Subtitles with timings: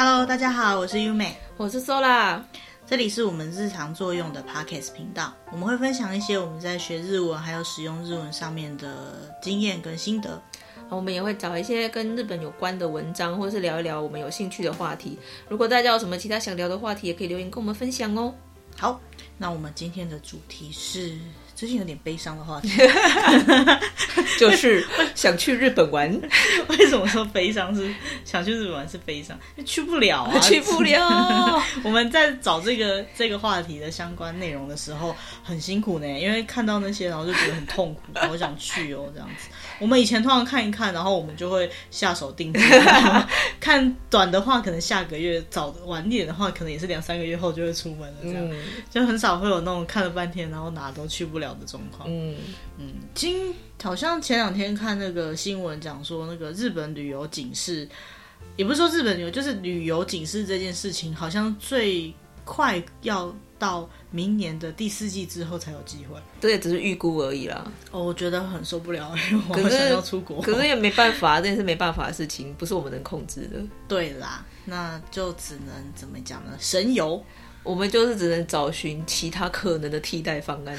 [0.00, 2.40] Hello，大家好，我是优美，我是 Sola，
[2.86, 10.40] 这里是我们日常作用的 Podcast 频道，我们会分享一些我们在学日文还有使用日文上面的经验跟心得，
[10.88, 15.18] 我们也会找一些跟日本有关的文章，或者是聊一聊我们有兴趣的话题。
[15.48, 18.32] 如果大家有什么其他想聊的话题，也可以留言跟我们分享哦。
[18.76, 19.00] 好，
[19.36, 21.18] 那我们今天的主题是。
[21.58, 22.68] 最近有点悲伤的话题，
[24.38, 24.86] 就是
[25.16, 26.08] 想去日本玩。
[26.70, 27.92] 为什么说悲伤是
[28.24, 29.36] 想去日本玩是悲伤？
[29.66, 31.60] 去不了啊，去不了。
[31.82, 39.48] 我们在找这个这个话题的相关内容的时候很辛苦呢，因为看到那些，然后就觉得很痛苦，好想去哦，这样子。
[39.80, 42.60] 我们以前通常看一看，然后我们就会下手定制。
[43.58, 48.16] 看短的话，可能下个月；早晚点的话，可能也是两三个月后就会出门了。
[48.22, 48.56] 这样、嗯、
[48.88, 51.47] 就很少会有那种看了半天，然后哪都去不了。
[51.54, 52.36] 的状况，嗯
[52.78, 57.88] 嗯，今好像前两天看那个新闻讲说，那个日本旅游警示，
[58.56, 62.12] 也不是说日本旅游，就是旅游警示这件事情，好像最
[62.44, 66.18] 快要到明年的第四季之后才有机会。
[66.40, 67.70] 这也只是预估而已啦。
[67.90, 69.14] 哦，我觉得很受不了，
[69.48, 73.60] 我好想要出国，可是也没办法，这也是没办法的事情，不是我们能控制的。
[73.86, 76.52] 对啦，那就只能怎么讲呢？
[76.58, 77.22] 神游。
[77.62, 80.78] 我们就是只能找寻其他可能的替代方案。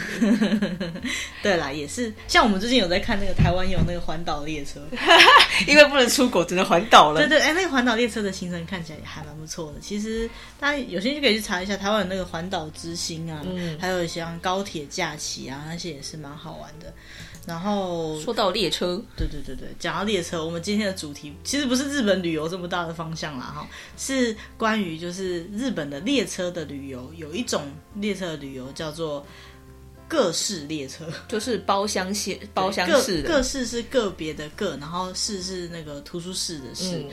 [1.44, 4.82] 对啦，也是像我们最近有在看那个台湾有那个环岛列车，
[5.68, 7.22] 因为不能出国，只能环岛了。
[7.22, 9.80] 对对，哎，那个环岛列车的行程看起来也还蛮不错的。
[9.80, 16.92] 其实大家有兴趣可以去查一下，台湾有那个环岛之星啊，嗯、还有像高铁假期啊，那些也是蛮好玩的。
[17.50, 27.64] 然后说到列车，对对对对，讲到列车，我们今天的主题其实不是日本旅游这么大的方向啦，哈，是关于就是日本的列车的旅游，有一种
[27.96, 29.26] 列车的旅游叫做
[30.08, 37.10] 各式列车，就是包厢线、包厢式的，个室是个别的个，然后式是那个图书室的室，嗯、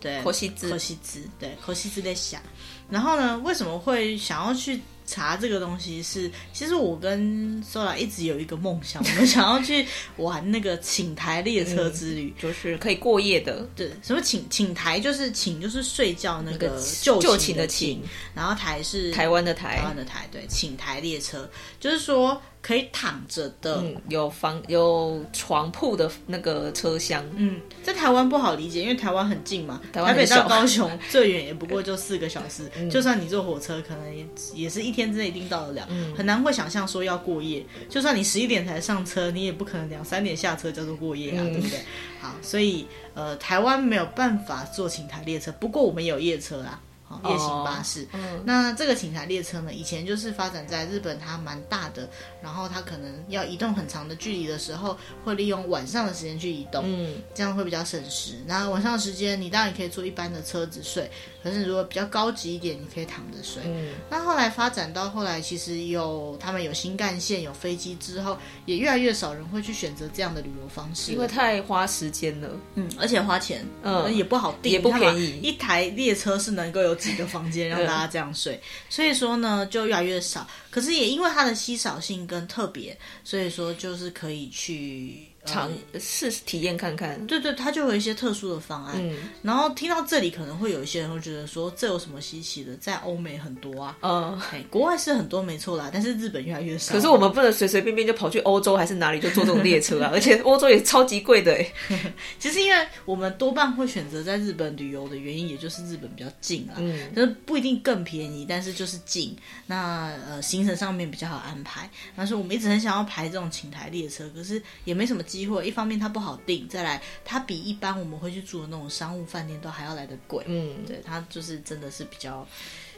[0.00, 2.40] 对，科西兹，科西兹，对，科西兹在想，
[2.88, 4.80] 然后呢，为什么会想要去？
[5.06, 9.86] 查这个东西是，其实我跟 Sola 一直有一个梦想，我们想要去
[10.16, 13.68] 玩那个寝台列车之旅，嗯，就是可以过夜的。
[13.76, 18.00] 对，什么寝寝台就是寝就是睡觉那个就寝的寝，
[18.34, 21.48] 然后台是台湾的台，台湾的台，对，寝台列车
[21.80, 22.40] 就是说。
[22.62, 27.22] 可以躺着的，嗯，有房有床铺的那个车厢。
[27.36, 32.70] 嗯，在台湾不好理解，因为台湾很近嘛，台台北到高雄最远也不过就四个小时。
[32.78, 34.24] 嗯，就算你坐火车，可能也
[34.54, 35.88] 也是一天之内一定到得了。
[35.90, 37.66] 嗯，很难会想象说要过夜。
[37.88, 41.78] 就算你十一点才上车，你也不可能两三点下车叫做过夜啊，嗯，对不对？
[42.20, 46.80] 好，所以呃，台湾没有办法坐寝台列车，不过我们有夜车啦。
[47.24, 52.08] 夜行巴士，嗯，那这个寝台列车呢，以前就是发展在日本，它蛮大的，
[52.42, 58.34] 然后它可能要移动很长的距离的时候，会利用晚上的时间去移动，嗯，这样会比较省时。
[58.46, 61.10] 那晚上的时间，你当然也可以坐一般的车子睡，
[61.42, 63.62] 可是如果比较高级一点，你可以躺着睡。
[63.64, 68.36] 嗯，那后来发展到后来，其实有他们有新干线、有飞机之后，
[68.66, 75.40] 也越来越少人会去选择这样的旅游方式，因为太花时间了，嗯，而且花钱，嗯，也不好订，也不便宜。
[75.40, 80.46] 一台列车是能够有几个房间让大家这样睡，所以说呢，就越来越少。
[80.70, 85.31] 可是也因为它的稀少性跟特别，所以说就是可以去。
[85.44, 88.94] 尝试体验看看，对对，它就有一些特殊的方案。
[89.00, 92.76] 嗯，然后听到这里，可能会有一些人会觉得说，这有什么稀奇的？
[92.76, 96.94] 在欧美很多啊，嗯， 国外是很多没错啦，但是日本越来越少。
[96.94, 101.72] 可是我们不能随随便便就跑去欧洲还是哪里就坐这种列车啊， 而且欧洲也超级贵的哎。
[102.38, 109.36] 其实因为我们多半会选择在日本旅游的原因，也就是日本比较近啊，嗯，就是不一定更便宜，但是就是近。
[109.66, 111.90] 那呃，行程上面比较好安排。
[112.14, 115.20] 但是我们一直很想要排这种寝台列车，可是也没什么。
[115.32, 120.44] 机会，一方面它不好订，再来它比一般我们会去住的那种商务饭店都还要来的贵。
[120.46, 122.46] 嗯，对，它就是真的是比较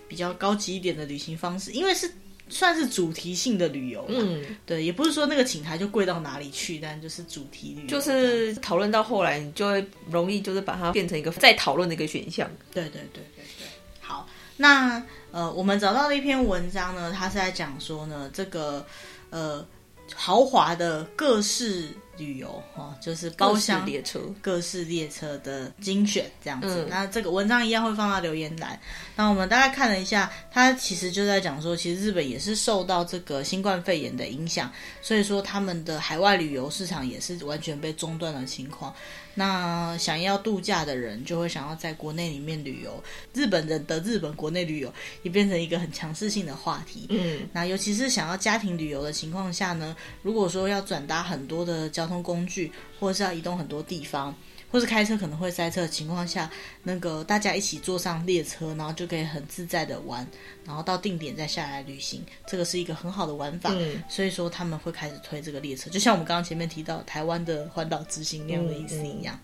[0.09, 2.11] 比较高级一点的旅行方式，因为是
[2.49, 4.05] 算是主题性的旅游。
[4.09, 7.87] 嗯，对，也不是说那个请台就贵到哪里去，但就是主题旅游。
[7.87, 12.51] 就是讨论到后来，你就会容易就是把它变成一个再讨论的一个选项。
[12.73, 13.67] 对对对对对。
[14.01, 18.85] 好，那呃，我们找到了一篇文章呢，它是在讲说呢，这个
[19.31, 19.67] 呃
[20.15, 21.89] 豪华的各式。
[22.17, 26.85] 旅游哦，就是包厢列车、各式列车的精选这样子。
[26.85, 28.79] 嗯、那这个文章一样会放到留言栏。
[29.17, 34.71] 那我们大概看了一下，它其实就在讲说，其实日本也是受到这个新冠肺炎的影响，
[35.03, 38.95] 所以说他们的海外旅游市场也是完全被中断的情况。
[39.35, 43.03] 那想要度假的人就会想要在国内里面旅游，
[43.33, 44.93] 日本人的日本国内旅游
[45.23, 47.07] 也变成一个很强势性的话题。
[47.11, 54.35] 嗯，那尤其是想要家庭旅游的情况下呢，如果说要转搭很多的交通工具，或者是要移动很多地方。
[54.75, 56.51] 或是开车可能会塞车的情况下，
[56.83, 60.27] 那个大家一起坐上列车，然后就可以很自在的玩，
[60.67, 63.71] 然后到定点再下来旅行，这个是一个很好的玩法。
[63.73, 69.39] 嗯，所以说他们会开始推这个列车，就像我们刚刚前面提到台湾的环岛之行那样的意思一样。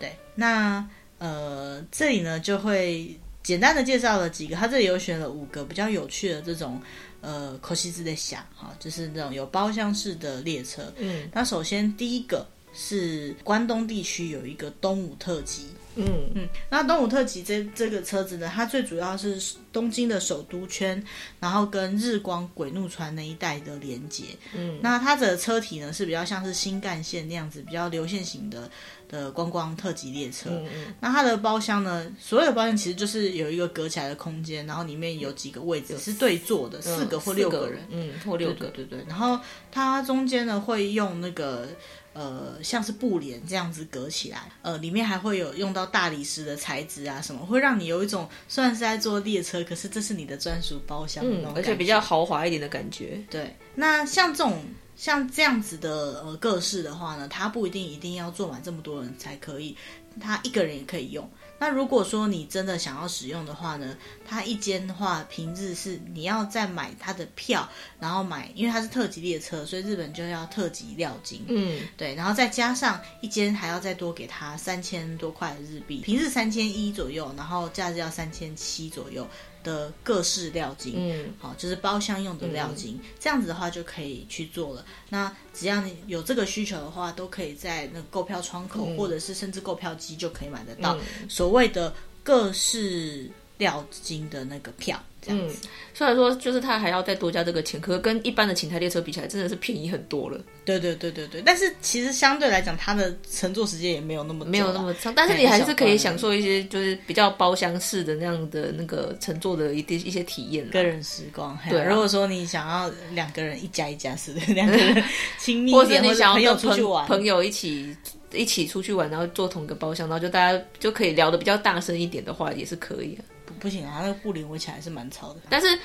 [0.00, 0.88] 对，那
[1.18, 6.80] 呃这里呢就会简单的介绍了几个，他这里有选了五个比较有趣的这种。
[7.20, 10.92] 呃，可惜之的想哈，就是那种有包厢式的列车。
[10.98, 15.68] 嗯，那首先第一个是关东地区有一个东武特急。
[15.96, 16.04] 嗯
[16.34, 19.40] 嗯，那东武特急这这个车子呢，它最主要是
[19.72, 21.00] 东京的首都圈，
[21.38, 24.24] 然后跟日光鬼怒川那一带的连接。
[24.56, 28.68] 嗯，那它的车体呢是比较像是新干线那样子，比较流线型的。
[29.06, 32.10] 的观光特急列车，嗯嗯，那它的包厢呢？
[32.18, 39.04] 所有的包厢其实就是有一个隔起来的空间，然后里面有几个位置是对坐的，四个或六个人，嗯，或六个，对对对。
[39.06, 39.38] 然后
[39.70, 41.68] 它中间呢会用那个
[42.14, 53.22] 呃像是布帘这样子隔起来，呃，里面还会有用到大理石的材质啊什么，会让你有一种虽然是在坐列车，可是这是你的专属包厢的那种，而且比较豪华一点的感觉。
[53.28, 54.64] 对，那像这种。
[54.96, 59.76] 像这样子的呃各式的话呢，它不一定一定要坐满这么多人才可以，
[60.20, 61.28] 它一个人也可以用。
[61.56, 63.96] 那如果说你真的想要使用的话呢，
[64.26, 67.66] 它一间的话平日是你要再买它的票，
[68.00, 79.26] 然后买，因为它是特级列车，所以日本就要特级料金，嗯，对，然后再加上一间还要再多给他三千多块日币，平日三千一左右，然后假日要三千七左右。
[79.64, 84.84] 的各式料金，嗯，好，就是包厢用的料金，嗯，这样子的话就可以去做了。
[85.08, 93.28] 那只要你有这个需求的话，都可以在那购票窗口，嗯，或者是甚至购票机就可以买得到，嗯，所谓的各式
[93.58, 95.02] 料金的那个票。
[95.26, 95.48] 嗯，
[95.94, 100.38] 虽然说就是他还要再多加这个钱，可是跟一般的寝台列车比起来，真的是便宜很多了。
[100.66, 111.58] 对对对对对，但是其实相对来讲，它的乘坐时间也没有那么没有那么长，但是你还是可以享受一些就是比较包厢式的那样的那个乘坐的一些一些体验，个人时光。
[111.70, 115.02] 对，如果说你想要两个人一家一家式的 两个人
[115.38, 117.96] 亲密一点， 或者你想要跟朋友朋友一起
[118.30, 123.24] 一起出去玩，然后坐同一个包厢，然后就大家就可以聊的比较大声一点的话，也是可以的。
[123.46, 125.40] 不不行啊，那个布帘围起来还是蛮吵的。
[125.48, 125.78] 但是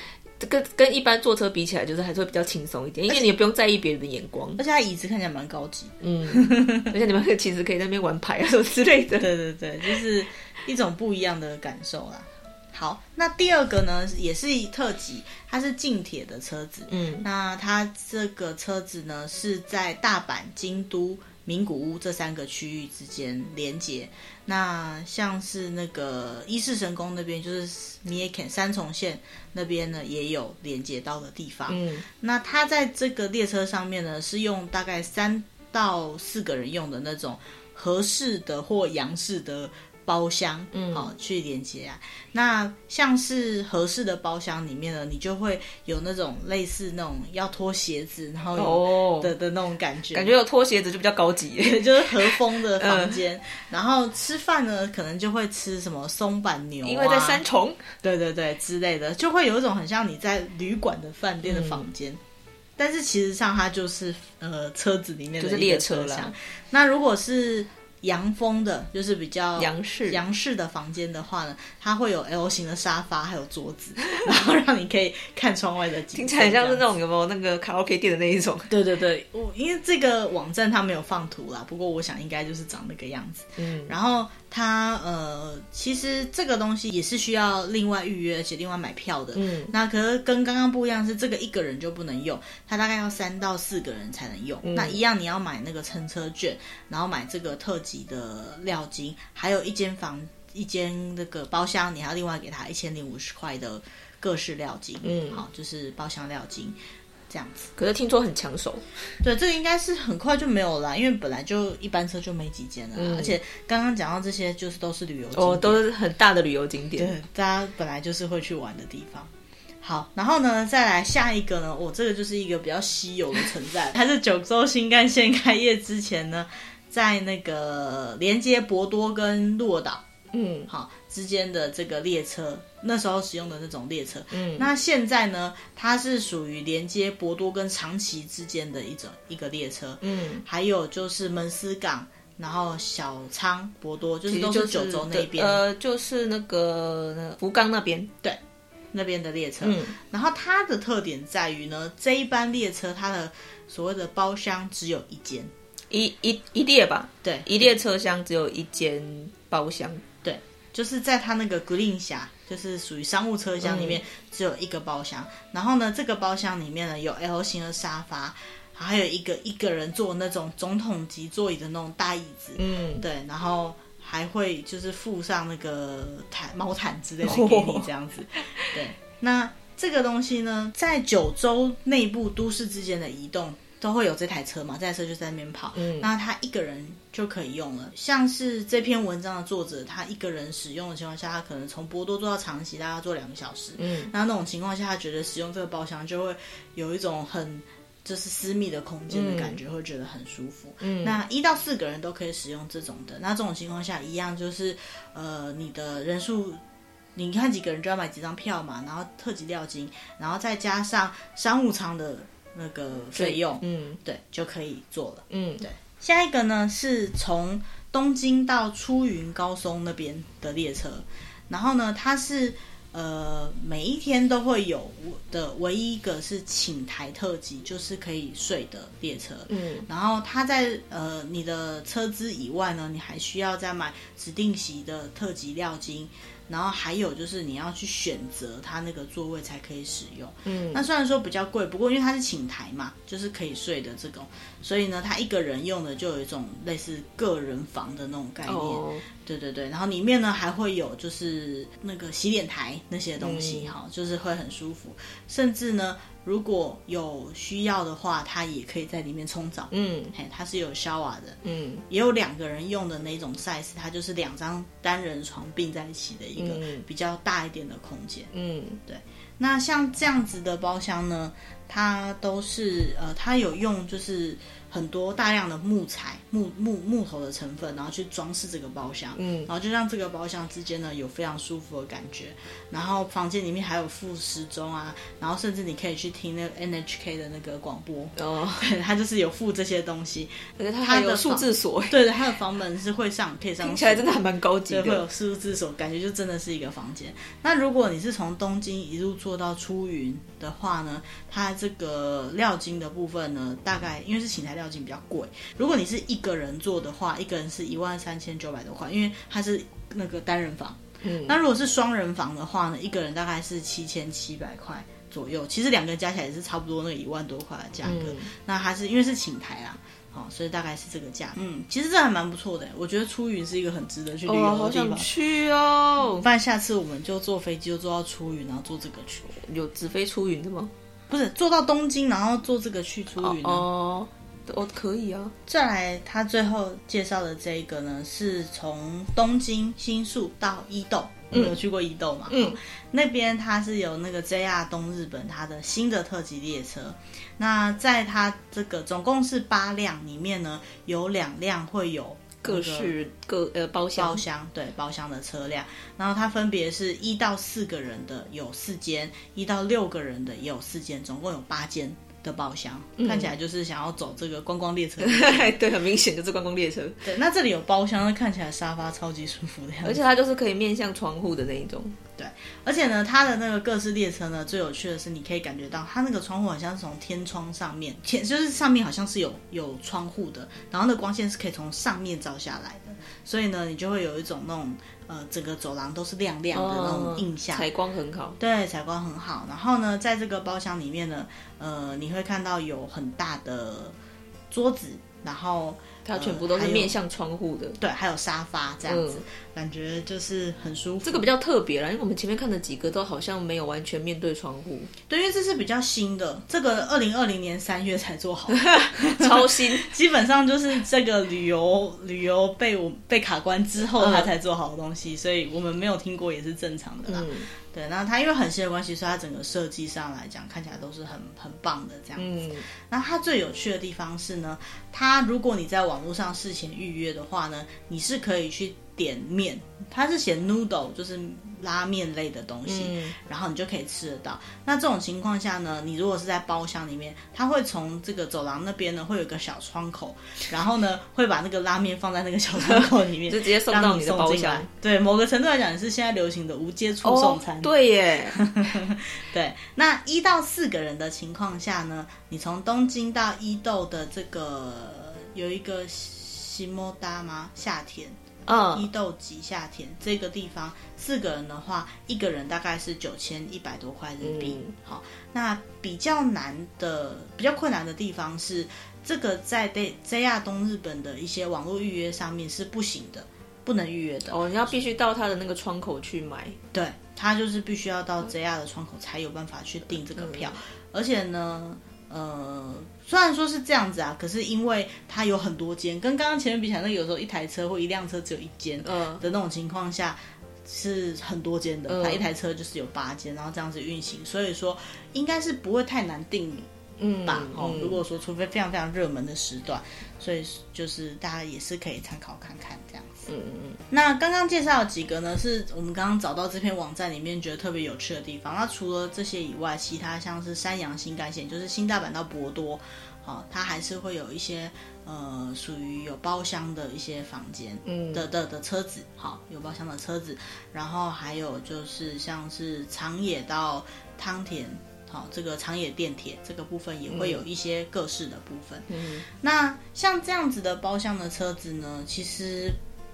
[0.48, 4.54] 跟跟一般坐车比起来，就是还是会比较轻松一点，因为你也不用在意别人的眼光。
[4.58, 6.26] 而且它椅子看起来蛮高级，嗯，
[6.86, 9.18] 而且你们可以其实可以在那边玩牌啊什么之类的。
[9.18, 10.24] 对对对，就是
[10.66, 12.22] 一种不一样的感受啦。
[12.72, 16.86] 好，那第二个呢，也是特级，它是近铁的车子。
[16.90, 21.18] 嗯，那它这个车子呢是在大阪、京都。
[21.50, 24.08] 名古屋这三个区域之间连接，
[24.44, 29.20] 那像是那个伊势神宫那边，就是三重县三重县
[29.52, 31.70] 那边呢，也有连接到的地方。
[31.72, 35.42] 嗯，那它在这个列车上面呢，是用大概三
[35.72, 37.36] 到四个人用的那种
[37.74, 39.68] 合适的或洋式的。
[40.10, 42.00] 包厢，嗯，好，去连接啊。
[42.32, 53.36] 那像是合适的包厢里面呢，你就会有那种类似那种要脱鞋子，然后有的、哦、的那种感觉，感觉有脱鞋子就比较高级， 就是和风的房间。
[53.36, 53.40] 嗯、
[53.70, 57.72] 然后吃饭呢，可能就会吃什么松板牛、啊，因为在三重，
[58.02, 62.18] 对对对之类的，就会有一种很像你在旅馆的饭店的房间，嗯、
[62.76, 66.32] 但是其实上它就是呃车子里面的就是列车了。
[66.68, 67.64] 那如果是
[68.02, 73.92] 洋风的，就是比较洋式洋式的房间的话呢，它会有 L 型的沙发，还有桌子，
[74.26, 76.16] 然后让你可以看窗外的景。
[76.16, 78.58] 听起来像是那种有没有那个卡拉 OK 店的那一种？
[78.70, 83.44] 对对对，我因为这个网站它没有放图啦，不过我想应该就是长那个样子。
[83.58, 89.34] 嗯，然后它呃，其实这个东西也是需要另外预约，而且另外买票的。
[89.36, 94.58] 嗯，那可是跟刚刚不一样，是这个一个人就不能用，它大概要三到四个人才能用。
[94.62, 96.56] 嗯，那一样你要买那个乘车券，
[96.88, 97.78] 然后买这个特。
[97.98, 100.20] 的料金，还有一间房
[100.52, 103.80] 一间那个包厢，你还要另外给他一千零五十块的
[104.18, 104.98] 各式料金。
[105.02, 106.74] 嗯，好，就是包厢料金
[107.28, 107.68] 这样子。
[107.76, 108.76] 可是听说很抢手，
[109.22, 119.26] 对，这个应该是很快就没有了，因为本来就一班车就没几间了，嗯、而且刚刚讲到这些，就是都是旅游，哦，都是很大的旅游景点，对，大家本来就是会去玩的地方。
[119.82, 126.46] 好，然后呢，再来下一个呢，我、哦、这个就是一个比较稀有的存在，它是九州新干线开业之前呢。
[126.90, 142.04] 在那个连接博多跟鹿儿岛，嗯，好之间的这个列车，那时候使用的那种列车，嗯，那现在呢，它是属于连接博多跟长崎之间的一种一个列车，嗯，还有就是门司港，
[142.36, 148.36] 然后小仓博多，就是都是九州那边，呃，就是那个福冈那边，对，
[148.90, 153.30] 那边的列车，嗯，然后它的特点在于呢，这一班列车它的
[153.68, 155.48] 所谓的包厢只有一间。
[155.90, 159.02] 一一一列吧，对，一列车厢只有一间
[159.48, 159.90] 包厢，
[160.22, 160.38] 对，
[160.72, 165.22] 就是在它那个 Green 峡，就是属于商务车厢里面只有一个包厢。
[165.22, 168.34] 嗯、然后呢，这个包厢里面呢有 L 型的沙发，
[168.72, 178.42] 还有一个一个人坐那种总统级座椅的那种大椅子，嗯，对，然后还会就是附上那个毯毛毯之类的给你这样子， 哦、
[178.74, 178.88] 对，
[179.20, 179.50] 那。
[179.76, 187.90] 这个东西呢，在九州内部都市之间的移动都会有这台车嘛，这台车就在那边跑，嗯，那他一个人就可以用了。
[187.96, 196.36] 像是这篇文章的作者，他一个人使用的情况下，他可能从波多做到长崎，大概做两个小时，嗯，那那种情况下，他觉得使用这个包厢就会
[196.74, 197.60] 有一种很
[198.04, 200.72] 就是私密的空间的感觉，嗯、会觉得很舒服。
[200.80, 204.76] 嗯，那一到四个人都可以使用这种的，那这种情况下一样就是，
[205.14, 206.54] 呃，你的人数。
[207.14, 212.16] 你看几个人就要买几张票嘛，然后特级料金，然后再加上商务舱的
[212.54, 215.24] 那个费用，嗯，对，就可以做了。
[215.30, 215.70] 嗯，对。
[216.00, 217.60] 下一个呢是从
[217.92, 220.90] 东京到出云高松那边的列车，
[221.48, 222.54] 然后呢它是
[222.92, 224.90] 呃每一天都会有
[225.30, 229.34] 的唯一一个是寝台特急，就是可以睡的列车。
[229.48, 236.08] 嗯，然后它在呃你的车资以外呢，你还需要再买指定席的特级料金。
[236.50, 240.28] 然后还有就是你要去选择它那个座位才可以使用。
[240.44, 244.26] 嗯，那虽然说比较贵，不过因为它是寝台嘛，就是可以睡的这种，
[244.60, 248.56] 所以呢，它一个人用的就有一种类似个人房的那种概念。
[248.56, 248.92] 哦，
[249.24, 254.94] 对对对，然后里面呢还会有就是那个洗脸台那些东西，哈，嗯，就是会很舒服，
[255.28, 255.96] 甚至呢。
[256.24, 259.68] 如果有需要的话，它也可以在里面冲澡。
[259.70, 261.36] 嗯，嘿，它是有 shower 的。
[261.42, 268.24] 嗯，也有两个人用的那种 size，它就是两张单人床并在一起的一个比较大一点的空间。
[268.32, 268.96] 嗯，对。
[269.42, 271.32] 那像这样子的包厢呢，
[271.66, 274.36] 它都是呃，它有用就是。
[274.72, 282.26] 很多大量的木材、木木木头的成分，然后去装饰这个包厢，嗯，然后就让这个包厢之间呢有非常舒服的感觉。
[282.70, 290.28] 然后房间里面还有附时钟啊，然后甚至你可以去听那个 NHK 的那个广播哦，对， 它就是有附这些东西。
[290.56, 297.12] 它还有数字锁， 对的，它的房门是会上可以上，听起来真的还蛮高级的，会有数字锁，感觉就真的是一个房间。
[297.42, 304.70] 那如果你是从东京一路坐到出云的话呢，它这个料金的部分呢，大概因为是请台料。
[304.70, 309.60] 金比较贵，如果你是一个人做的话，一个人是一万三千九百多块，因为它是
[309.92, 310.78] 那个单人房。
[311.02, 315.44] 嗯，那如果是双人房的话呢，一个人大概是七千七百块左右。
[315.48, 318.10] 其实两个人加起来也是差不多那个一万多块的价格。
[318.10, 319.76] 嗯、那它是因为是请台啊，
[320.12, 321.34] 好，所以大概是这个价。
[321.36, 324.54] 嗯，其实这还蛮不错的，我觉得出云是一个很值得去旅游的地方。
[324.54, 326.20] 哦，好想去哦！
[326.22, 329.22] 不然下次我们就坐飞机就坐到出云，然后坐这个去。
[329.54, 330.68] 有直飞出云的吗？
[331.08, 333.50] 不是，坐到东京，然后坐这个去出云哦。
[333.50, 334.08] 哦
[334.54, 335.30] 哦，可以啊。
[335.46, 341.04] 再来，他最后介绍的这一个呢，是从东京新宿到伊豆。
[341.30, 342.28] 嗯、有去过伊豆嘛？
[342.30, 342.52] 嗯，
[342.90, 346.94] 那边它是有那个 JR 东日本它的新的特急列车。
[347.38, 355.64] 那在它这个总共是八辆里面呢，有两辆会有各式各呃包厢包厢，对包厢的车辆。
[355.96, 361.94] 然后它分别是一到四个人的有四间，一到六个人的也有四间，总共有八间。
[362.22, 365.02] 的包厢、嗯、看起来就是想要走这个观光列车，
[365.58, 366.82] 对，很明显就是观光列车。
[367.04, 371.82] 对，那这里有包厢，那看起来沙发超级舒服的样子，而且它就是可以面向窗户的那一种。
[372.16, 372.26] 对，
[372.64, 384.74] 而且呢，它的那个各式列车呢，最有趣的是你可以感觉到它那个窗户好像是从天窗上面，天就是上面好像是有有窗户的，然后那光线是可以从上面照下来的，所以呢，你就会有一种那种。
[385.10, 388.32] 呃，整个走廊都是亮亮的那种印象，采光很好。
[388.38, 389.44] 对，采光很好。
[389.48, 391.26] 然后呢，在这个包厢里面呢，
[391.58, 393.90] 呃，你会看到有很大的
[394.48, 394.86] 桌子，
[395.24, 395.74] 然后。
[396.10, 399.22] 它全部都是面向窗户的，对，还有沙发这样子，嗯、
[399.54, 401.04] 感觉就是很舒服。
[401.04, 404.80] 这个比较特别啦，因为我们前面看的几个都好像没有完全面对窗户。
[405.08, 408.52] 对，因为这是比较新的，这个二零二零年三月才做好，
[409.28, 409.78] 超新。
[409.94, 417.20] 基本上就是这个旅游旅游被我被卡关之后，他才做好的东西，嗯、所以我们没有听过也是正常的啦。
[417.22, 417.36] 嗯
[417.72, 422.54] 对，那它因为很新的关系，所以它整个设计上来讲，看起来都是很很棒的这样子。
[422.54, 422.56] 嗯、
[422.88, 424.58] 那它最有趣的地方是呢，
[424.90, 431.18] 它如果你在网络上事前预约的话呢，你是可以去点面，它是写 noodle，就是。
[431.62, 434.40] 拉面类的东西，嗯、然后你就可以吃得到。
[434.64, 440.16] 那这种情况下呢，你如果是在包厢里面，他会从这个走廊那边呢，会有个小窗口，
[440.50, 444.56] 然后呢，会把那个拉面放在那个小窗口里面， 就直接送到你的包厢。
[444.80, 447.58] 对，某个程度来讲，也是现在流行的无接触送餐。
[447.58, 448.32] 哦、对耶，
[449.34, 449.52] 对。
[449.74, 454.72] 那一到四个人的情况下呢，你从东京到伊豆的这个
[455.34, 457.50] 有一个西莫达吗？
[457.54, 458.08] 夏田。
[458.50, 464.58] 嗯，伊豆吉夏田这个地方，四个人的话，一个人大概是九千一百多块日币。
[464.66, 465.02] 嗯、好，
[465.32, 468.66] 那比较难的、比较困难的地方是，
[469.04, 473.24] 这个在 JR 东日本的一些网络预约上面是不行的，
[473.64, 474.34] 不能预约的。
[474.34, 476.48] 哦，你要必须到他的那个窗口去买。
[476.72, 480.60] 对，他就是必须要到 JR 的窗口才有办法去订这个票，嗯、
[480.92, 481.76] 而且呢。
[482.12, 482.74] 呃，
[483.06, 490.18] 虽然说是这样子啊，可是因为它有很多间，跟刚刚前面比起来，那有时候一台车或一辆车只有一间的那种情况下，
[490.66, 492.02] 是很多间的。
[492.02, 494.76] 它一台车就是有八间，然后这样子运行，所以说
[495.12, 496.52] 应该是不会太难订。
[497.00, 499.80] 嗯吧，哦，如果说除非非常非常热门的时段，
[500.18, 503.28] 所以就是大家也是可以参考看看这样子。
[503.30, 503.76] 嗯嗯嗯。
[503.88, 508.54] 那刚刚介绍的几个呢，是我们刚刚找到这篇网站里面觉得特别有趣的地方。
[508.54, 512.78] 那除了这些以外，其他像是山阳新干线，就是新大阪到博多，
[513.24, 514.70] 好，它还是会有一些
[515.06, 520.36] 呃属于有包厢的一些房间，嗯的的的车子，好，有包厢的车子。
[520.72, 523.84] 然后还有就是像是长野到
[524.18, 524.68] 汤田。
[525.10, 528.80] 好，这个长野电铁这个部分也会有一些各式的部分。
[528.88, 532.72] 嗯，那像这样子的包厢的车子呢，其实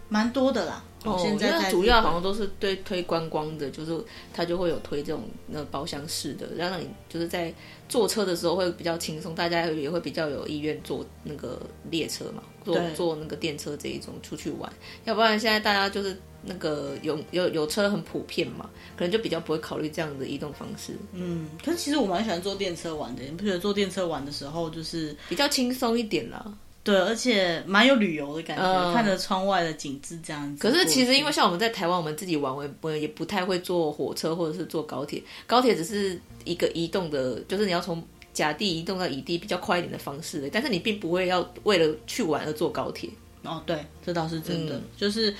[0.08, 0.82] 蛮多的啦。
[1.04, 3.96] 哦，现在，在主要好像都是对推观光的，就是
[4.32, 7.54] 他就会有推这种那包厢式的，让你就是在
[7.88, 11.60] 坐车的时候会比较轻松，大家也会比较有意愿坐那个
[11.90, 14.72] 列车嘛，坐坐那个电车这一种出去玩。
[15.04, 20.96] 要不然现在大家就是那个有有有车很普遍嘛，可能就比较不会考虑这样的移动方式。
[21.12, 26.52] 嗯，可是其实我蛮喜欢坐电车玩的，你不觉得坐电车玩的时候就是比较轻松一点啦？
[26.86, 30.62] 对，而且蛮有旅游的感觉，嗯、看着窗外的景致这样子。
[30.62, 35.20] 可是其实因为像我们在台湾，我们自己玩，我也也不太会坐火车或者是坐高铁。
[35.48, 38.00] 高铁只是一个移动的，就是你要从
[38.32, 40.48] 甲地移动到乙地比较快一点的方式。
[40.52, 43.10] 但是你并不会要为了去玩而坐高铁。
[43.42, 44.76] 哦，对，这倒是真的。
[44.76, 45.34] 嗯、就是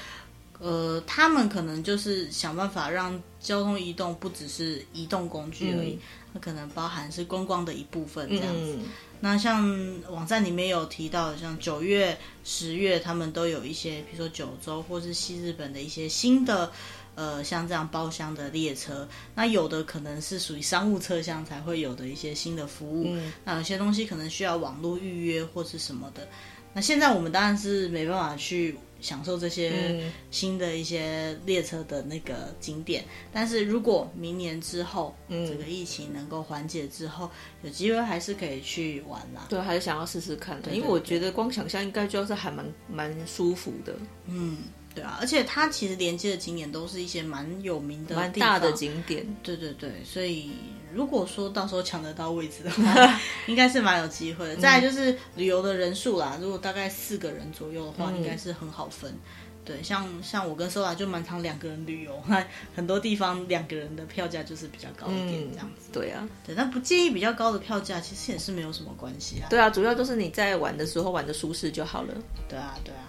[0.59, 5.99] 呃，他们可能就是想办法让交通移动不只是移动工具而已，
[6.33, 8.77] 它、嗯、可能包含是观光的一部分这样子。
[8.79, 8.85] 嗯
[9.19, 9.67] 那像
[10.11, 16.71] 网站里面有提到，像九月、十月，他们都有一些，比如说九州或是西日本的一些新的，
[17.15, 19.09] 呃，像这样包厢的列车。
[19.35, 23.07] 那有的可能是属于商务车厢才会有的一些新的服务。
[23.09, 26.29] 嗯、那有些东西可能需要网络预约或是什么的。
[26.75, 28.77] 那现在我们当然是没办法去。
[29.01, 37.31] 享受这些新的一些列车的那个景点，嗯、但是如果明年之后，嗯，这个疫情能够缓解之后，
[37.63, 39.47] 有机会还是可以去玩啦。
[39.49, 43.95] 对，还是想要试试看的，因为我觉得光想象应该就是还蛮蛮舒服的。
[44.27, 44.59] 嗯。
[44.95, 49.27] 对啊，而且它其实连接的景点都是一些蛮有名的、蛮大的景点。
[49.43, 50.53] 对对对，所以
[50.97, 54.55] 如果说到时候抢得到位置的话， 应该是蛮有机会的。
[54.55, 59.15] 嗯、再来就是旅游的人数啦，如果大概四个人左右的话，嗯、应该是很好分。
[59.63, 62.43] 对，像像我跟 Sola 就蛮常两个人旅游，那
[62.75, 65.89] 很多地方两个人的票价就是比较高一点，这样子。
[65.89, 69.51] 嗯、对啊，对，那不介意比较高的票价，其实也是没有什么关系啊。
[69.51, 72.15] 对啊，主要就是你在玩的时候玩的舒适就好了。
[72.49, 73.03] 对啊，对啊。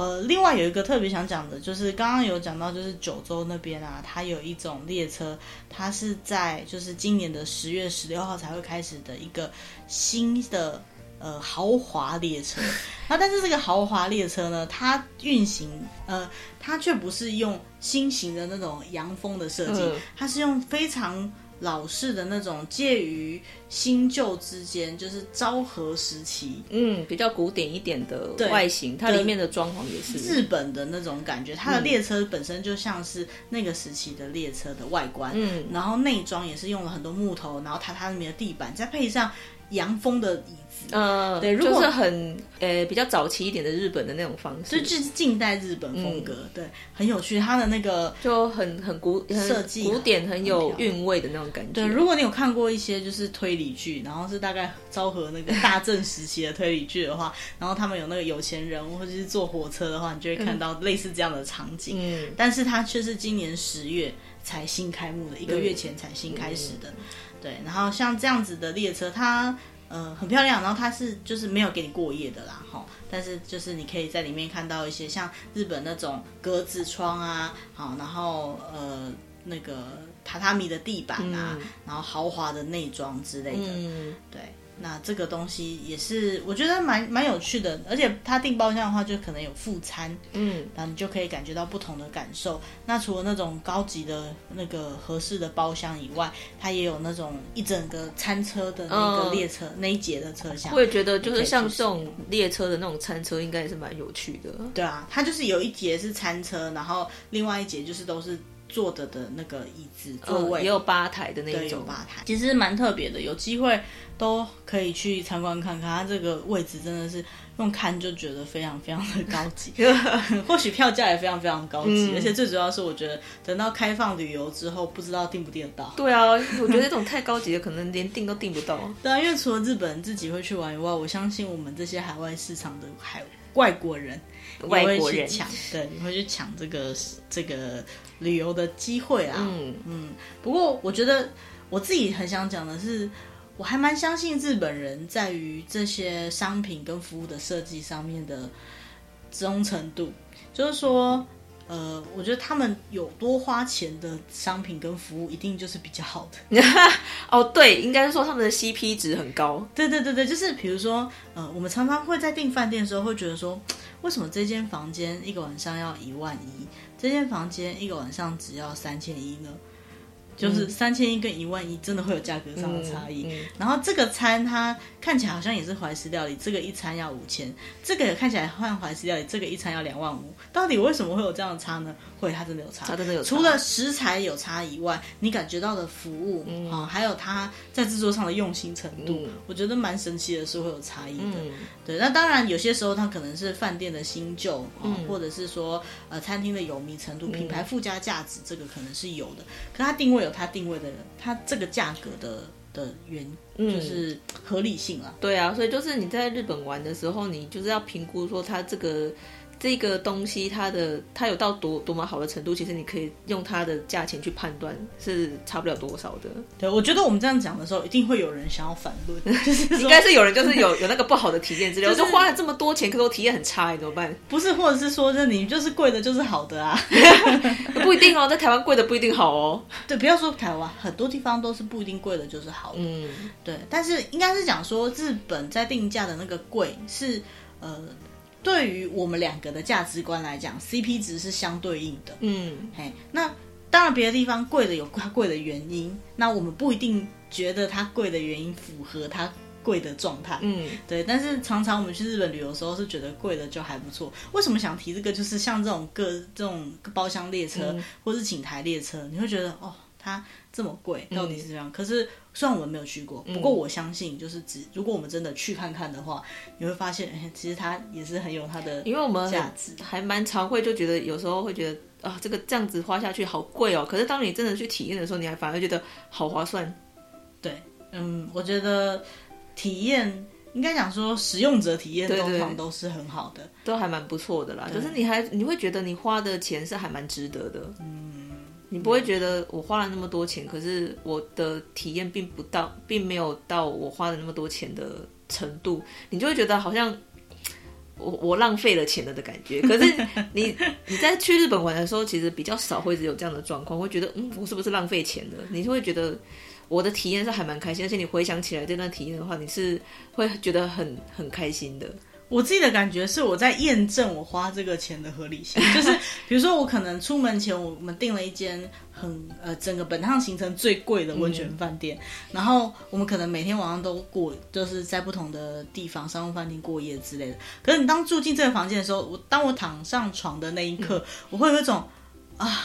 [0.00, 9.50] 呃，另外有一个特别想讲的，就是刚刚有讲到，就是九州那边啊，它有一种列车，它是在就是今年的十月十六号才会开始的一个
[9.86, 10.82] 新的
[11.18, 12.62] 呃豪华列车。
[13.08, 15.68] 那但是这个豪华列车呢，它运行
[16.06, 16.26] 呃，
[16.58, 19.82] 它却不是用新型的那种洋风的设计，
[20.16, 21.30] 它是用非常。
[21.62, 23.38] 老式的那种介于
[23.70, 31.54] 新旧之间，就是昭和时期，嗯，比较古典一点的外形，它里面的装潢也是日本的那种感觉。
[31.54, 39.30] 它的列车本身就像是那个时期的列车的外观，嗯，然后内装也是用了很多木头，然后榻榻米的地板，再配上
[39.70, 47.38] 洋风的椅子，嗯、呃，对，如果就是很呃比较早期一点的日本的那种方式，就是近代日本风格，嗯、对，很有趣。
[47.38, 51.72] 它的那个就很很古设计，古典很有韵味的那种感觉。
[51.72, 61.96] 对，如果你有看过一些就是推理剧，然后是大概昭和那个大正时期的推理剧的话， 然后他们有那个有钱人或者是坐火车的话，你就会看到类似这样的场景。
[62.00, 66.90] 嗯，但是它却是今年十月才新开幕的，一个月前才新开始的。
[66.90, 66.96] 嗯
[67.42, 79.10] 对，然后像这样子的列车，它呃很漂亮，然后它是就是没有给你过夜的啦，哈，但是就是你可以在里面看到一些像日本那种格子窗啊，好，然后呃
[79.44, 84.40] 那个榻榻米的地板啊，嗯、然后豪华的内装之类的，嗯、对。
[84.82, 92.58] 那这个东西也是我觉得蛮蛮有趣的，而且他订包厢的话，就可能有副餐，嗯，然后你就可以感觉到不同的感受。
[92.86, 100.72] 那除了那种高级的那个合适的包厢以外，它也有那种一整个餐车的那个列车、嗯、那一节的车厢。
[100.74, 104.50] 我也觉得，就是像这种列车的那种餐车，应该也是蛮有趣的。
[104.72, 108.38] 对啊，它就是有一节是餐车，然后另外一节就是都是。
[108.70, 113.20] 坐着的那个椅子座位、嗯、也有吧台的那种，有吧台，其实蛮特别的。
[113.20, 113.78] 有机会
[114.16, 117.24] 都可以去参观看看，它这个位置真的是
[117.58, 119.72] 用看就觉得非常非常的高级。
[120.46, 125.92] 或许票价也非常非常高级，嗯、而且最主要是我觉得等到开放旅游之后，不知道订不订得到。
[125.96, 128.78] 对啊，我觉得这种太高级的，可能连订都订不到。
[129.02, 133.22] 对啊，因为除了日本人自己会去玩以外，我相信我们这些海外市场的海
[133.54, 134.20] 外国人。
[134.68, 136.94] 外国人抢，对，你会去抢这个
[137.28, 137.84] 这个
[138.18, 139.36] 旅游的机会啊。
[139.38, 140.10] 嗯嗯。
[140.42, 141.28] 不过我觉得
[141.68, 143.08] 我自己很想讲的是，
[143.56, 148.48] 我还蛮相信日本人在于这些商品跟服务的设计上面的
[149.30, 150.12] 忠诚度，
[150.52, 151.26] 就是说。
[151.72, 156.60] 呃，我觉得他们有多花钱的商品跟服务，一定就是比较好的。
[157.30, 159.64] 哦，对，应该是说他们的 CP 值很高。
[159.72, 163.56] 对对对对，就是比如说，呃，我们常常会在订饭店的时候，会觉得说，
[164.02, 166.66] 为什么这间房间一个晚上要一万一，
[166.98, 169.50] 这间房间一个晚上只要三千一呢？
[170.36, 173.24] 就是三千一跟一万一，真的会有价格上的差异。
[173.24, 180.32] 嗯嗯、然后这个餐它看起来好像也是怀石料理，这个一餐要五千，这个也看起来换怀石料理，这个一餐要两万五。
[180.50, 181.94] 到底为什么会有这样的差呢？
[182.20, 183.28] 会，它真的有差，它真的有差。
[183.28, 191.38] 除了食材有差以外，你感觉到的服务啊、嗯哦，还有它在制作上的用心程度，嗯、我觉得蛮神奇的，是会有差异的。
[191.38, 191.52] 嗯、
[191.86, 199.44] 对，那当然有些时候它可能是饭店的新旧，嗯、或者是说呃餐厅的有名程度、品牌附加价值，这个可能是有的。
[199.72, 200.30] 可它定位有。
[200.30, 205.14] 它定位的人，他这个价格的的原就是合理性啊、嗯。
[205.20, 209.10] 对啊，所以就是你在日本玩的时候，你就是要评估说它这个。
[209.60, 216.30] 这个东西它的它有到多多么好的程度，其实你可以用它的价钱去判断是差不了多少的。
[216.58, 224.16] 对，我觉得我们这样讲的时候，一定会有人想要反论， 就是应该是有人就是有有那个不好的体验之类，就是、我就花了这么多钱，可是我体验很差，怎么办？
[224.30, 226.80] 不是，或者是说，这你就是贵的就是好的啊？
[227.84, 229.62] 不一定哦，在台湾贵的不一定好哦。
[229.86, 232.78] 对，不要说台湾，很多地方都是不一定贵的就是好的。
[232.78, 233.10] 嗯，
[233.44, 237.20] 对，但是应该是讲说日本在定价的那个贵是
[237.60, 237.78] 呃。
[238.42, 242.16] 对于我们两个的价值观来讲，CP 值是相对应的。
[242.20, 243.30] 嗯，嘿，那
[243.70, 249.30] 当然别的地方贵的有它贵的原因，那我们不一定觉得它贵的原因符合它
[249.62, 250.38] 贵的状态。
[250.40, 251.04] 嗯，对。
[251.04, 254.12] 但是常常我们去日本旅游的时候是觉得贵的就还不错。
[254.32, 255.12] 为什么想提这个？
[255.12, 261.68] 就是像这种各这种包厢列车，嗯、或是请台列车，你会觉得哦，它这么贵，到底是这样？
[261.68, 262.08] 嗯、可是。
[262.32, 273.84] 虽然我们没有去过，不过我相信，就是只如果我们真的去看看的话，嗯、你会发现， 哎，其实它也是很有它的价值，因为我们还蛮常会就觉得，有时候会觉得啊，这个这样子花下去好贵哦。
[273.84, 276.72] 可是当你真的去体验的时候，你还反而觉得好划算。
[277.42, 277.60] 对，
[277.90, 279.04] 嗯，我觉得
[279.56, 284.68] 体验应该讲说，使用者体验通常都是很好的，都还蛮不错的啦。
[284.72, 288.19] 对就是你还你会觉得你花的钱是还蛮值得的，嗯。
[288.72, 296.96] 你不会觉得我花了那么多钱，可是我的体验并不到，并没有到我花了那么多钱的程度，你就会觉得好像
[297.98, 299.60] 我我浪费了钱了的感觉。
[299.62, 299.92] 可是
[300.32, 300.56] 你
[300.86, 305.38] 你在去日本玩的时候，其实比较少会有这样的状况，会觉得嗯，我是不是浪费钱了？
[305.50, 306.16] 你就会觉得
[306.68, 309.80] 我的体验是还蛮开心，而且你回想起来这段体验的话，你是
[310.12, 311.92] 会觉得很很开心的。
[312.30, 315.60] 我自己的感觉是，我在验证我花这个钱的合理性。
[315.74, 315.92] 就是
[316.28, 327.36] 比如说，我可能出门前，我们订了一间很呃整个本趟行程最贵的温泉饭店，嗯、然后我们可能每天晚上都过，就是在不同的地方商务饭店过夜之类的。
[327.64, 331.82] 可是你当住进这个房间的时候，我当我躺上床的那一刻，嗯、我会有一种
[332.36, 332.64] 啊，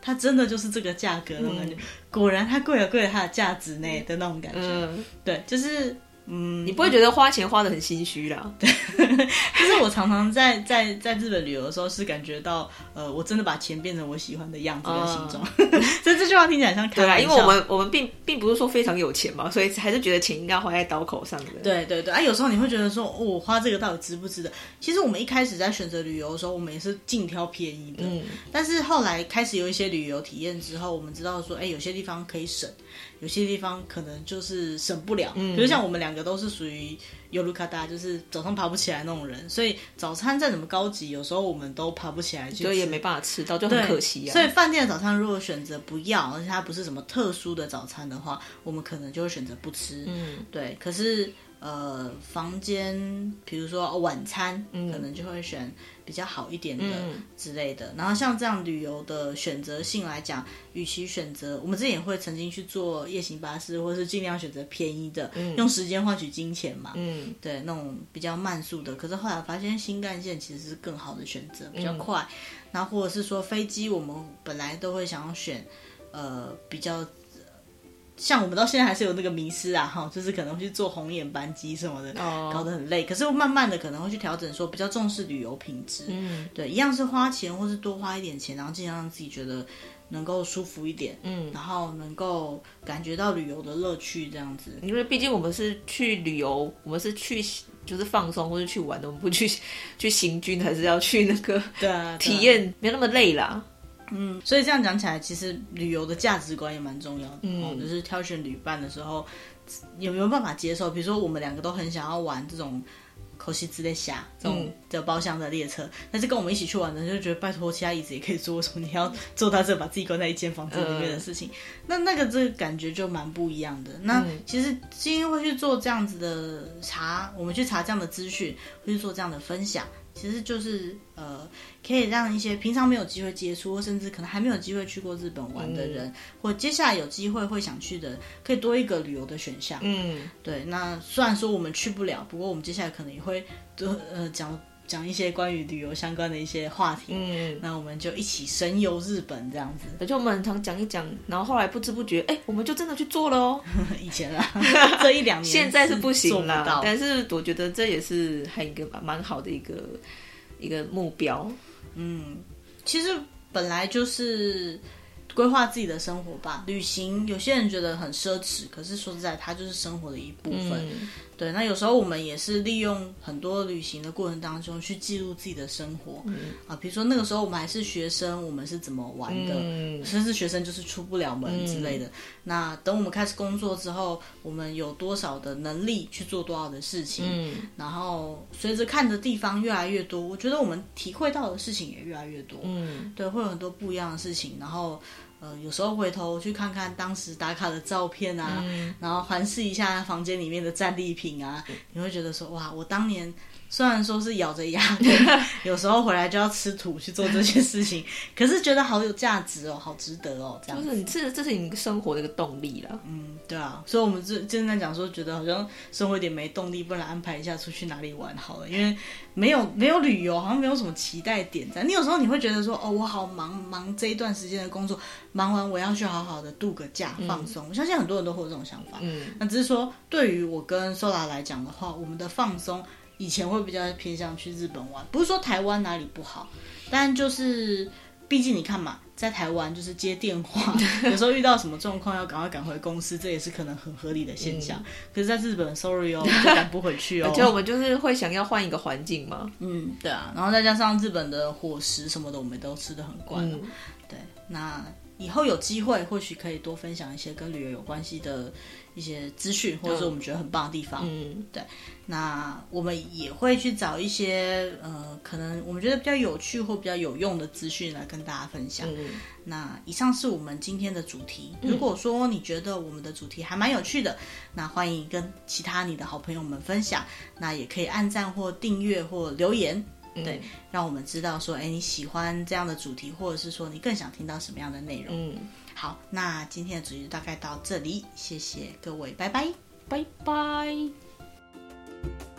[0.00, 1.74] 它真的就是这个价格的感觉。
[1.74, 1.78] 嗯、
[2.10, 4.60] 果然，它贵了贵了它的价值呢的那种感觉。
[4.62, 5.94] 嗯、对，就是。
[6.26, 8.50] 嗯，你不会觉得花钱花的很心虚啦？
[8.58, 15.46] 对，就是我常常在在在日本旅游的时候，是感觉到，呃，我真的把钱变成我喜欢的样子跟形状。
[15.58, 17.16] 嗯、 所以这句话听起来像开玩笑。
[17.16, 21.50] 对，因为我们我们并并不是说非常有钱嘛，所以还是觉得钱应该花在刀口上的。
[21.62, 24.52] 对对对，啊，有时候你会觉得说，哦，我花这个到底值不值得？
[24.80, 28.04] 其实我们一开始在选择旅游的时候，我们也是尽挑便宜的。
[28.04, 28.22] 嗯。
[28.52, 32.70] 但是后来开始有一些旅游体验之后，我们知道说，哎，有些地方可以省。
[33.20, 36.96] 有些地方可能就是省不了，嗯，比如像我们两个都是属于
[37.30, 44.32] 尤鲁卡达，就是早上爬不起来那种人，所以早餐再怎么高级，有时候我们都爬不起来，就也没办法吃到，就很可惜啊。
[44.32, 50.76] 所以饭店的早餐如果选择不要，而且它不是什么特殊的早餐的话，我们可能就会选择不吃，嗯，对。
[50.80, 51.32] 可是
[51.64, 55.72] 呃，房间，比如说晚餐，嗯，可能就会选
[56.04, 56.84] 比较好一点的
[57.36, 57.86] 之类的。
[57.92, 66.94] 嗯、然后像这样旅游的选择性来讲，与其选择，我们之前也会曾经去做夜行巴士，或是尽量选择便宜的，嗯、用时间换取金钱嘛。
[66.96, 68.96] 嗯，对，那种比较慢速的。
[68.96, 72.26] 可是后来发现新干线其实是更好的选择，比较快。
[72.72, 75.64] 然后、或者是说飞机，我们本来都会想要选，
[76.10, 77.06] 呃，比较。
[78.16, 82.52] 像我们到现在还是有那个迷失啊，哈，就是可能会去做红眼班机什么的，oh.
[82.52, 83.04] 搞得很累。
[83.04, 86.04] 可是慢慢的可能会去调整，说比较重视旅游品质。
[86.08, 89.66] 嗯，对，一样是花钱，或是多花一点钱，然后尽量让自己觉得
[90.10, 91.18] 能够舒服一点。
[91.22, 94.78] 嗯，然后能够感觉到旅游的乐趣，这样子。
[94.82, 97.42] 因为毕竟我们是去旅游，我们是去
[97.84, 99.50] 就是放松或者去玩的，我们不去
[99.98, 103.64] 去行军，还是要去那个对啊，体验没那么累啦。
[104.14, 107.38] 嗯，所以这样讲起来，其实旅游的价值观也蛮重要的。
[107.42, 109.26] 嗯、哦，就是挑选旅伴的时候，
[109.98, 110.90] 有没有办法接受？
[110.90, 112.82] 比如说，我们两个都很想要玩这种
[113.38, 121.48] 口西之类虾这种的包厢的列车，嗯、但是跟我们一起去玩的人就觉得，拜托，其他椅子也可以坐，为什么你要坐到这，把自己关在一间房子里面的事情？
[121.48, 121.52] 嗯、
[121.86, 123.90] 那那个这个感觉就蛮不一样的。
[124.02, 129.86] 那其实今天会去做这样子的查，我们去查这样的资讯，会去做这样的分享。
[130.14, 131.48] 其实就是呃，
[131.86, 139.78] 可以让一些平常没有机会接触，或甚至可能还没有机会去过日本玩的人，嗯、或接下来有机会会想去的，可以多一个旅游的选项。
[139.82, 140.64] 嗯，对。
[140.64, 143.44] 那虽然说我们去不了，不过我们接下来可能也会
[143.76, 144.58] 多呃讲。
[144.92, 149.86] 讲一些关于旅游相关的一些话题，嗯，那我们就一起神游日本这样子。
[149.98, 153.58] 而且我们很常讲一讲，然后后来不知不觉，哎，我们就真的去做了哦。
[154.02, 154.52] 以前啊，
[155.00, 159.82] 这一两年现在是不行了，但是我觉得这也是还一个蛮好的一个
[160.60, 161.50] 一个目标。
[161.94, 162.36] 嗯，
[162.84, 163.08] 其实
[163.50, 164.78] 本来就是。
[165.34, 166.62] 规划自己的生活吧。
[166.66, 170.72] 旅行，有些人觉得很奢侈，可是说实在，它就是生活的一部分。
[170.72, 171.08] 嗯、
[171.42, 176.22] 对，那有时候我们也是利用很多旅行的过程当中去记录自己的生活。
[176.26, 176.36] 嗯、
[176.68, 179.54] 啊，比如说那个时候我们还是学生，我们是怎么玩的？
[179.56, 182.06] 嗯、甚至学生就是出不了门之类的。
[182.06, 182.12] 嗯、
[182.44, 187.24] 那等我们开始工作之后，我们有多少的能力去做多少的事情？
[187.28, 192.60] 嗯、然后随着看的地方越来越多，我觉得我们体会到的事情也越来越多。
[192.62, 195.02] 嗯，对，会有很多不一样的事情，然后。
[195.42, 203.34] 呃，有时候回头去看看当时打卡的照片啊，嗯、然后环视一下房间里面的战利品啊，嗯、你会觉得说，哇，我当年。
[203.72, 204.98] 虽然说是咬着牙，
[205.64, 208.04] 有时候回来就要吃土去做这些事情，
[208.36, 210.84] 可是觉得好有价值哦，好值得哦，这样子。
[210.84, 213.00] 就是你这这是你生活的一个动力了。
[213.08, 218.94] 嗯，对啊，所以我们就正在讲说，觉得好像生活有点没动力，不然安排一下出去哪里玩好了，因为
[219.32, 221.82] 没有没有旅游，好像没有什么期待点在。
[221.82, 225.00] 你有时候你会觉得说，哦，我好忙忙这一段时间的工作，
[225.32, 227.64] 忙完我要去好好的度个假放松。
[227.64, 228.98] 嗯、我相信很多人都会有这种想法。
[229.00, 232.84] 嗯，那只是说对于我跟 Sola 来讲的话，我们的放松。
[233.22, 236.48] 以前会比较偏向去日本玩，不是说台湾哪里不好，
[236.90, 237.88] 但就是
[238.26, 240.74] 毕竟你看嘛，在台湾就是接电话，
[241.08, 244.76] 有时候遇到什么状况要赶快赶回公司，这也是可能很合理的现象。
[244.80, 247.28] 嗯、可是在日本，sorry 哦， 就赶不回去哦。
[247.30, 249.48] 而且我们就是会想要换一个环境嘛。
[249.60, 253.56] 嗯，对啊，然后再加上日本的伙食什么的，我们都吃的很惯了。
[253.62, 253.70] 嗯、
[254.08, 254.84] 对，那
[255.16, 258.52] 以后有机会，或许可以多分享一些跟旅游有关系的。
[258.94, 261.62] 一些资讯，或者是我们觉得很棒的地方，嗯，对，
[262.12, 268.86] 那我们也会去找一些呃，可能我们觉得比较有趣或比较有用的资讯来跟大家分享。
[268.94, 269.08] 嗯，
[269.46, 271.56] 那以上是我们今天的主题。
[271.62, 274.14] 如果说你觉得我们的主题还蛮有趣的，
[274.52, 277.02] 那欢迎跟其他你的好朋友们分享。
[277.38, 279.82] 那也可以按赞或订阅或留言。
[280.14, 285.16] 对，让我们知道说，哎，你喜欢这样的主题，或者是说你更想听到什么样的内容？
[285.16, 285.38] 嗯，
[285.74, 289.48] 好，那今天的主题大概到这里，谢谢各位，拜拜，
[289.88, 291.01] 拜拜。
[292.02, 292.31] thank you